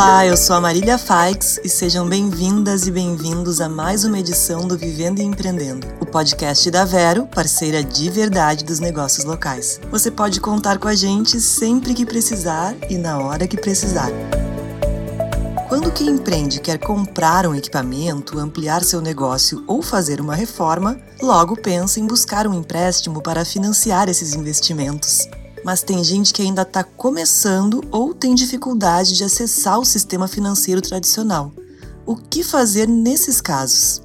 [0.00, 4.68] Olá, eu sou a Marília Faix e sejam bem-vindas e bem-vindos a mais uma edição
[4.68, 9.80] do Vivendo e Empreendendo, o podcast da Vero, parceira de verdade dos negócios locais.
[9.90, 14.12] Você pode contar com a gente sempre que precisar e na hora que precisar.
[15.68, 21.56] Quando quem empreende quer comprar um equipamento, ampliar seu negócio ou fazer uma reforma, logo
[21.56, 25.28] pensa em buscar um empréstimo para financiar esses investimentos
[25.64, 30.80] mas tem gente que ainda está começando ou tem dificuldade de acessar o sistema financeiro
[30.80, 31.52] tradicional.
[32.06, 34.02] O que fazer nesses casos?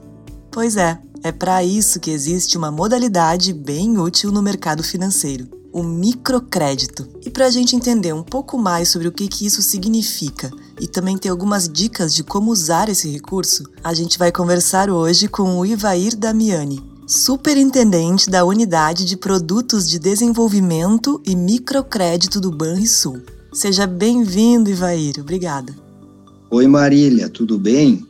[0.52, 5.82] Pois é, é para isso que existe uma modalidade bem útil no mercado financeiro, o
[5.82, 7.08] microcrédito.
[7.26, 10.88] E para a gente entender um pouco mais sobre o que, que isso significa e
[10.88, 15.58] também ter algumas dicas de como usar esse recurso, a gente vai conversar hoje com
[15.58, 23.22] o Ivair Damiani, superintendente da Unidade de Produtos de Desenvolvimento e Microcrédito do Banrisul.
[23.54, 25.20] Seja bem-vindo, Ivair.
[25.20, 25.76] Obrigada.
[26.50, 28.04] Oi, Marília, tudo bem?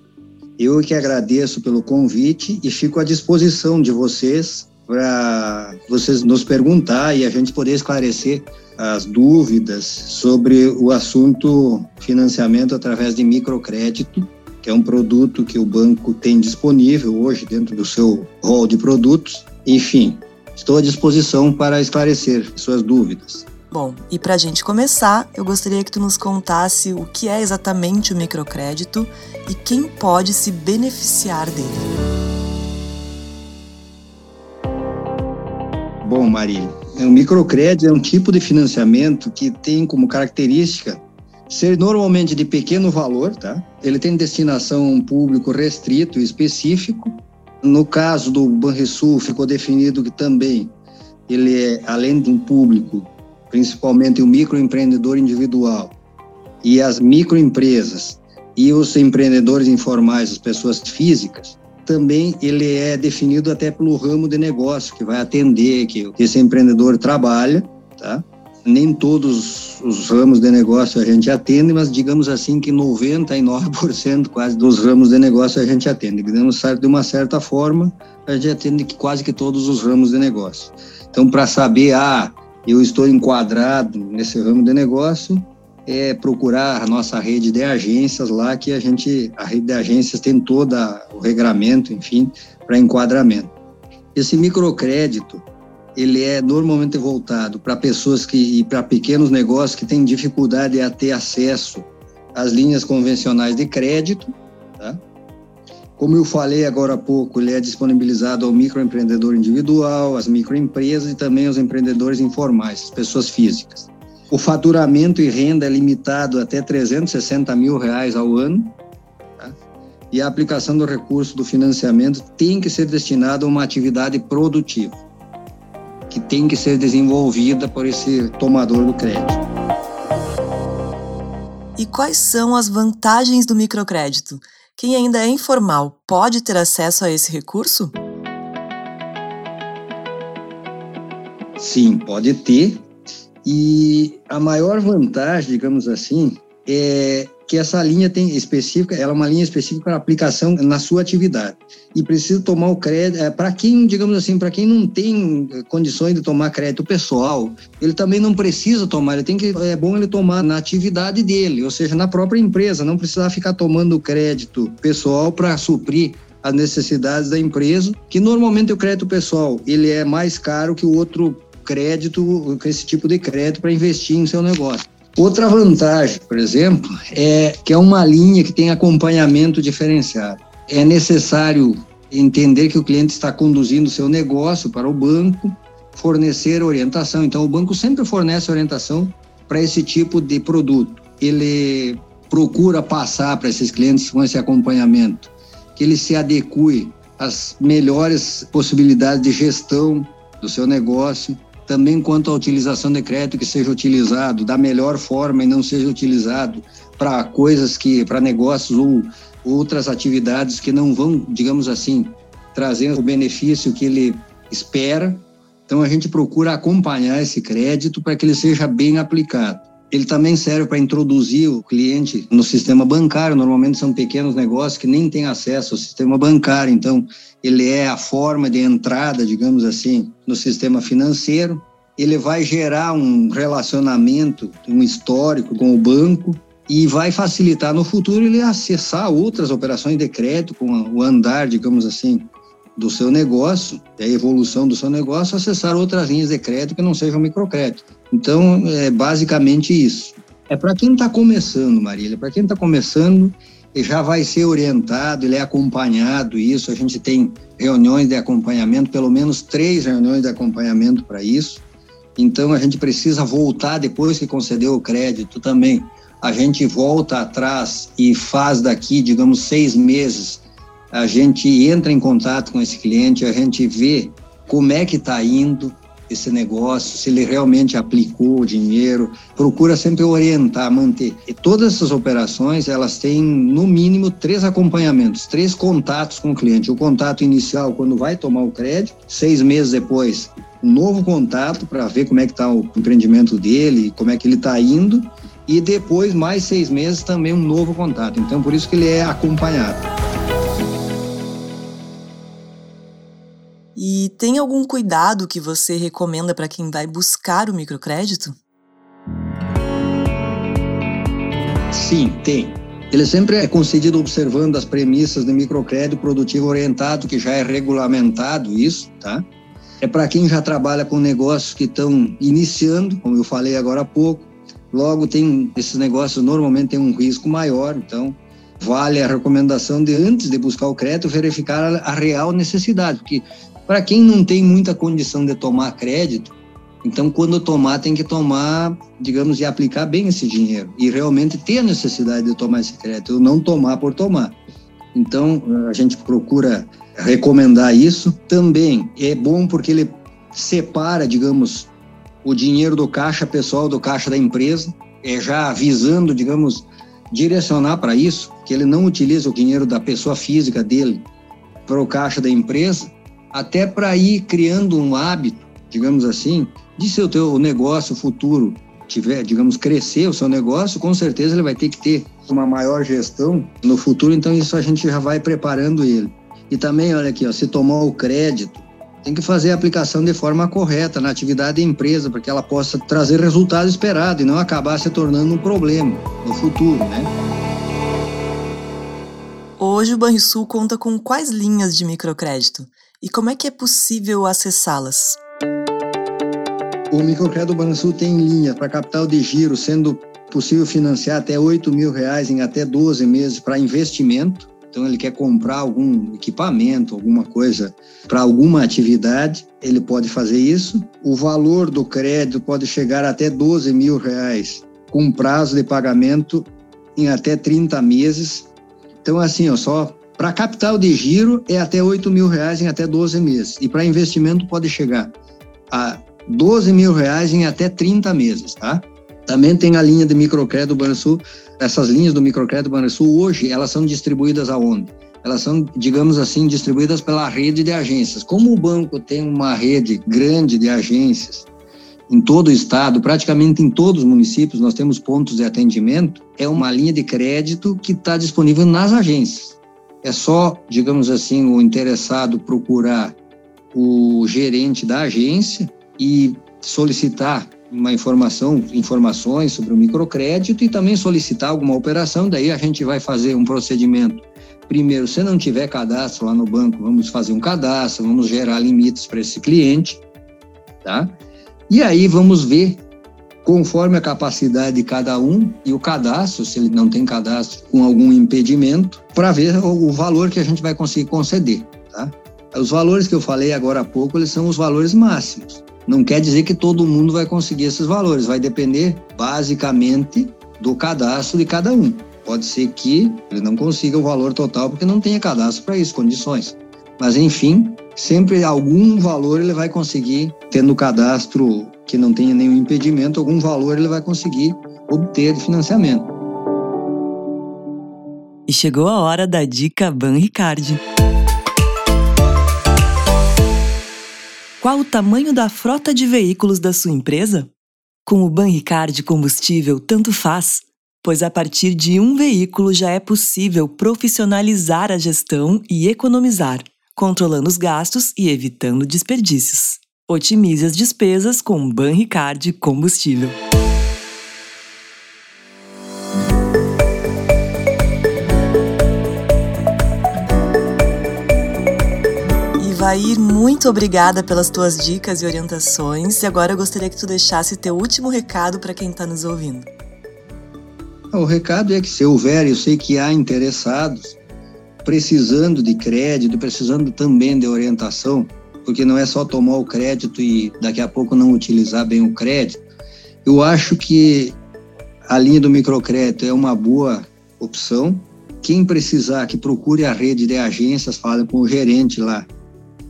[0.58, 7.14] Eu que agradeço pelo convite e fico à disposição de vocês para vocês nos perguntar
[7.14, 8.42] e a gente poder esclarecer
[8.78, 14.26] as dúvidas sobre o assunto financiamento através de microcrédito
[14.64, 18.78] que é um produto que o banco tem disponível hoje dentro do seu rol de
[18.78, 19.46] produtos.
[19.68, 20.18] Enfim,
[20.56, 23.46] estou à disposição para esclarecer suas dúvidas.
[23.70, 27.42] Bom, e para a gente começar, eu gostaria que tu nos contasse o que é
[27.42, 29.06] exatamente o microcrédito
[29.50, 31.68] e quem pode se beneficiar dele.
[36.08, 41.02] Bom, Marília, o microcrédito é um tipo de financiamento que tem como característica
[41.54, 43.64] ser normalmente de pequeno valor, tá?
[43.84, 47.16] Ele tem destinação público restrito e específico.
[47.62, 50.70] No caso do Banrisul, ficou definido que também
[51.30, 53.06] ele é, além de um público,
[53.52, 55.92] principalmente o microempreendedor individual
[56.64, 58.20] e as microempresas
[58.58, 64.38] e os empreendedores informais, as pessoas físicas, também ele é definido até pelo ramo de
[64.38, 67.62] negócio que vai atender, que esse empreendedor trabalha,
[67.98, 68.24] tá?
[68.66, 74.58] Nem todos os ramos de negócio a gente atende, mas digamos assim que 99% quase
[74.58, 76.24] dos ramos de negócio a gente atende.
[76.24, 77.92] De uma certa forma,
[78.26, 80.72] a gente atende quase que todos os ramos de negócio.
[81.10, 82.32] Então, para saber, ah,
[82.66, 85.44] eu estou enquadrado nesse ramo de negócio,
[85.86, 90.22] é procurar a nossa rede de agências lá, que a gente, a rede de agências
[90.22, 90.74] tem todo
[91.14, 92.32] o regramento, enfim,
[92.66, 93.50] para enquadramento.
[94.16, 95.42] Esse microcrédito,
[95.96, 100.90] ele é normalmente voltado para pessoas que e para pequenos negócios que têm dificuldade a
[100.90, 101.84] ter acesso
[102.34, 104.34] às linhas convencionais de crédito.
[104.78, 104.98] Tá?
[105.96, 111.16] Como eu falei agora há pouco, ele é disponibilizado ao microempreendedor individual, às microempresas e
[111.16, 113.88] também aos empreendedores informais, pessoas físicas.
[114.32, 118.66] O faturamento e renda é limitado até 360 mil reais ao ano.
[119.38, 119.52] Tá?
[120.12, 125.13] E a aplicação do recurso do financiamento tem que ser destinada a uma atividade produtiva
[126.14, 129.34] que tem que ser desenvolvida por esse tomador do crédito.
[131.76, 134.40] E quais são as vantagens do microcrédito?
[134.78, 137.92] Quem ainda é informal pode ter acesso a esse recurso?
[141.58, 142.80] Sim, pode ter.
[143.44, 146.38] E a maior vantagem, digamos assim,
[146.68, 151.02] é que essa linha tem específica, ela é uma linha específica para aplicação na sua
[151.02, 151.58] atividade.
[151.96, 155.64] E precisa tomar o crédito, é, para quem, digamos assim, para quem não tem eh,
[155.68, 157.52] condições de tomar crédito pessoal,
[157.82, 161.64] ele também não precisa tomar, ele tem que, é bom ele tomar na atividade dele,
[161.64, 167.30] ou seja, na própria empresa, não precisar ficar tomando crédito pessoal para suprir as necessidades
[167.30, 172.58] da empresa, que normalmente o crédito pessoal, ele é mais caro que o outro crédito,
[172.66, 174.88] esse tipo de crédito para investir em seu negócio.
[175.18, 180.42] Outra vantagem, por exemplo, é que é uma linha que tem acompanhamento diferenciado.
[180.68, 181.76] É necessário
[182.12, 185.56] entender que o cliente está conduzindo seu negócio para o banco,
[185.92, 187.24] fornecer orientação.
[187.24, 189.12] Então, o banco sempre fornece orientação
[189.48, 191.02] para esse tipo de produto.
[191.22, 195.32] Ele procura passar para esses clientes com esse acompanhamento,
[195.76, 200.06] que ele se adeque às melhores possibilidades de gestão
[200.42, 201.38] do seu negócio,
[201.74, 205.88] também quanto à utilização de crédito que seja utilizado da melhor forma e não seja
[205.88, 206.62] utilizado
[207.00, 209.02] para coisas que para negócios ou
[209.44, 212.06] outras atividades que não vão, digamos assim,
[212.54, 214.16] trazer o benefício que ele
[214.52, 215.20] espera.
[215.66, 219.60] Então a gente procura acompanhar esse crédito para que ele seja bem aplicado.
[219.94, 223.36] Ele também serve para introduzir o cliente no sistema bancário.
[223.36, 227.06] Normalmente são pequenos negócios que nem têm acesso ao sistema bancário, então
[227.44, 231.62] ele é a forma de entrada, digamos assim, no sistema financeiro.
[231.96, 236.36] Ele vai gerar um relacionamento, um histórico com o banco,
[236.68, 241.86] e vai facilitar no futuro ele acessar outras operações de crédito com o andar, digamos
[241.86, 242.20] assim,
[242.78, 246.94] do seu negócio, a evolução do seu negócio, acessar outras linhas de crédito que não
[246.94, 247.86] sejam microcrédito.
[248.12, 250.14] Então, é basicamente isso.
[250.50, 253.34] É para quem está começando, Marília, para quem está começando,
[253.74, 258.92] ele já vai ser orientado, ele é acompanhado, isso, a gente tem reuniões de acompanhamento,
[258.92, 261.62] pelo menos três reuniões de acompanhamento para isso.
[262.18, 265.84] Então, a gente precisa voltar, depois que concedeu o crédito também,
[266.22, 270.40] a gente volta atrás e faz daqui, digamos, seis meses,
[270.94, 274.12] a gente entra em contato com esse cliente, a gente vê
[274.48, 275.74] como é que está indo,
[276.08, 281.16] esse negócio, se ele realmente aplicou o dinheiro, procura sempre orientar, manter.
[281.28, 286.70] E todas essas operações, elas têm no mínimo três acompanhamentos, três contatos com o cliente.
[286.70, 290.30] O contato inicial, quando vai tomar o crédito, seis meses depois,
[290.62, 294.28] um novo contato para ver como é que está o empreendimento dele, como é que
[294.28, 295.02] ele está indo,
[295.48, 298.20] e depois, mais seis meses, também um novo contato.
[298.20, 300.13] Então, por isso que ele é acompanhado.
[303.86, 308.34] E tem algum cuidado que você recomenda para quem vai buscar o microcrédito?
[311.70, 312.54] Sim, tem.
[312.94, 318.58] Ele sempre é concedido observando as premissas do microcrédito produtivo orientado, que já é regulamentado
[318.58, 319.22] isso, tá?
[319.82, 323.86] É para quem já trabalha com negócios que estão iniciando, como eu falei agora há
[323.86, 324.24] pouco.
[324.72, 328.16] Logo, tem esses negócios normalmente têm um risco maior, então
[328.62, 333.22] vale a recomendação de antes de buscar o crédito verificar a, real necessidade, porque
[333.68, 336.34] para quem não tem muita condição de tomar crédito,
[336.86, 341.60] então quando tomar tem que tomar, digamos, e aplicar bem esse dinheiro e realmente ter
[341.60, 344.34] a necessidade de tomar esse crédito, não tomar por tomar.
[344.96, 346.68] Então a gente procura
[346.98, 348.12] recomendar isso.
[348.28, 349.90] Também é bom porque ele
[350.32, 351.68] separa, digamos,
[352.24, 354.74] o dinheiro do caixa pessoal do caixa da empresa,
[355.04, 356.66] é já visando, digamos,
[357.12, 361.02] direcionar para isso, que ele não utilize o dinheiro da pessoa física dele
[361.68, 362.92] para o caixa da empresa,
[363.34, 366.48] até para ir criando um hábito, digamos assim,
[366.78, 368.54] de se o teu negócio futuro
[368.88, 372.84] tiver, digamos, crescer o seu negócio, com certeza ele vai ter que ter uma maior
[372.84, 376.14] gestão no futuro, então isso a gente já vai preparando ele.
[376.52, 378.62] E também, olha aqui, ó, se tomar o crédito,
[379.04, 382.44] tem que fazer a aplicação de forma correta na atividade da empresa, para que ela
[382.44, 387.04] possa trazer resultado esperado e não acabar se tornando um problema no futuro, né?
[389.66, 392.68] Hoje o Banrisul conta com quais linhas de microcrédito?
[393.02, 395.16] E como é que é possível acessá-las?
[396.92, 399.98] O microcrédito Banrisul tem linha para capital de giro, sendo
[400.30, 404.50] possível financiar até 8 mil reais em até 12 meses para investimento.
[404.70, 407.74] Então, ele quer comprar algum equipamento, alguma coisa
[408.06, 410.84] para alguma atividade, ele pode fazer isso.
[411.02, 414.62] O valor do crédito pode chegar até 12 mil reais,
[414.92, 416.44] com prazo de pagamento
[416.98, 418.52] em até 30 meses.
[419.04, 422.88] Então, assim, ó, só para capital de giro é até 8 mil reais em até
[422.88, 423.58] 12 meses.
[423.60, 425.12] E para investimento pode chegar
[425.70, 425.98] a
[426.30, 428.82] 12 mil reais em até 30 meses, tá?
[429.26, 431.20] Também tem a linha de microcrédito Banrisul.
[431.60, 434.88] Essas linhas do microcrédito Banrisul hoje, elas são distribuídas aonde?
[435.26, 438.24] Elas são, digamos assim, distribuídas pela rede de agências.
[438.24, 441.46] Como o banco tem uma rede grande de agências
[442.10, 446.48] em todo o estado, praticamente em todos os municípios, nós temos pontos de atendimento, é
[446.48, 449.58] uma linha de crédito que está disponível nas agências.
[450.04, 453.16] É só, digamos assim, o interessado procurar
[453.74, 461.50] o gerente da agência e solicitar uma informação, informações sobre o microcrédito e também solicitar
[461.50, 462.30] alguma operação.
[462.30, 464.22] Daí a gente vai fazer um procedimento.
[464.68, 469.08] Primeiro, se não tiver cadastro lá no banco, vamos fazer um cadastro, vamos gerar limites
[469.08, 470.00] para esse cliente,
[470.84, 471.10] tá?
[471.70, 472.78] E aí vamos ver
[473.44, 477.84] conforme a capacidade de cada um e o cadastro, se ele não tem cadastro com
[477.84, 482.10] algum impedimento, para ver o valor que a gente vai conseguir conceder, tá?
[482.56, 485.64] Os valores que eu falei agora há pouco, eles são os valores máximos.
[485.88, 490.30] Não quer dizer que todo mundo vai conseguir esses valores, vai depender basicamente
[490.62, 491.92] do cadastro de cada um.
[492.26, 495.94] Pode ser que ele não consiga o valor total porque não tenha cadastro para isso,
[495.94, 496.56] condições.
[497.00, 503.20] Mas enfim, sempre algum valor ele vai conseguir, tendo cadastro que não tenha nenhum impedimento,
[503.20, 504.56] algum valor ele vai conseguir
[504.90, 506.06] obter de financiamento.
[508.48, 510.80] E chegou a hora da dica Ban Ricardi.
[514.62, 517.50] Qual o tamanho da frota de veículos da sua empresa?
[518.06, 520.62] Com o Banricard Combustível, tanto faz,
[521.04, 526.64] pois a partir de um veículo já é possível profissionalizar a gestão e economizar,
[526.96, 529.80] controlando os gastos e evitando desperdícios.
[530.10, 533.30] Otimize as despesas com Banricard Combustível.
[542.70, 546.22] Ivair, muito obrigada pelas tuas dicas e orientações.
[546.22, 549.66] E agora eu gostaria que tu deixasse teu último recado para quem está nos ouvindo.
[551.14, 554.18] O recado é que se houver, eu sei que há interessados,
[554.84, 558.26] precisando de crédito, precisando também de orientação,
[558.66, 562.14] porque não é só tomar o crédito e daqui a pouco não utilizar bem o
[562.14, 562.62] crédito.
[563.26, 564.34] Eu acho que
[565.08, 567.06] a linha do microcrédito é uma boa
[567.40, 568.00] opção.
[568.42, 572.26] Quem precisar, que procure a rede de agências, fale com o gerente lá,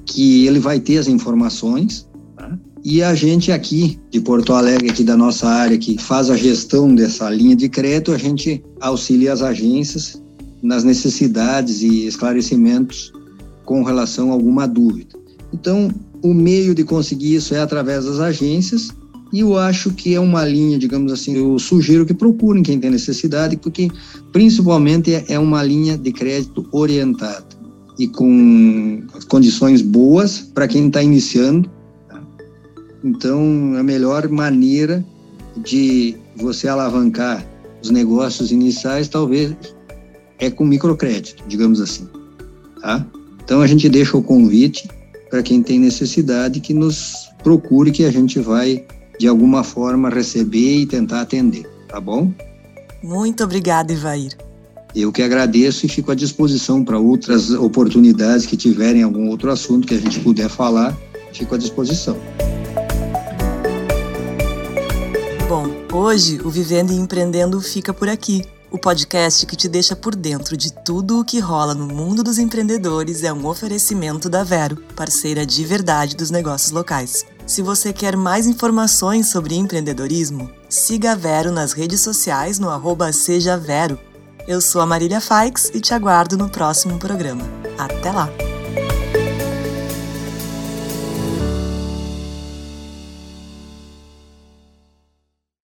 [0.05, 2.07] que ele vai ter as informações.
[2.35, 2.57] Tá?
[2.83, 6.93] E a gente aqui de Porto Alegre, aqui da nossa área, que faz a gestão
[6.93, 10.22] dessa linha de crédito, a gente auxilia as agências
[10.63, 13.11] nas necessidades e esclarecimentos
[13.65, 15.15] com relação a alguma dúvida.
[15.53, 15.91] Então,
[16.23, 18.89] o meio de conseguir isso é através das agências
[19.33, 22.91] e eu acho que é uma linha, digamos assim, eu sugiro que procurem quem tem
[22.91, 23.89] necessidade, porque
[24.31, 27.43] principalmente é uma linha de crédito orientada
[27.97, 31.67] e com condições boas para quem está iniciando.
[32.07, 32.21] Tá?
[33.03, 35.03] Então, a melhor maneira
[35.63, 37.43] de você alavancar
[37.81, 39.55] os negócios iniciais, talvez,
[40.39, 42.07] é com microcrédito, digamos assim.
[42.81, 43.05] Tá?
[43.43, 44.87] Então, a gente deixa o convite
[45.29, 48.85] para quem tem necessidade que nos procure que a gente vai
[49.19, 52.31] de alguma forma receber e tentar atender, tá bom?
[53.01, 54.37] Muito obrigada, Ivair.
[54.95, 59.87] Eu que agradeço e fico à disposição para outras oportunidades que tiverem algum outro assunto
[59.87, 60.95] que a gente puder falar,
[61.33, 62.15] fico à disposição.
[65.49, 68.43] Bom, hoje o Vivendo e Empreendendo fica por aqui.
[68.73, 72.39] O podcast que te deixa por dentro de tudo o que rola no mundo dos
[72.39, 77.23] empreendedores é um oferecimento da Vero, parceira de verdade dos negócios locais.
[77.45, 83.13] Se você quer mais informações sobre empreendedorismo, siga a Vero nas redes sociais no arroba
[83.13, 83.99] Seja Vero.
[84.47, 87.43] Eu sou a Marília Faix e te aguardo no próximo programa.
[87.77, 88.27] Até lá!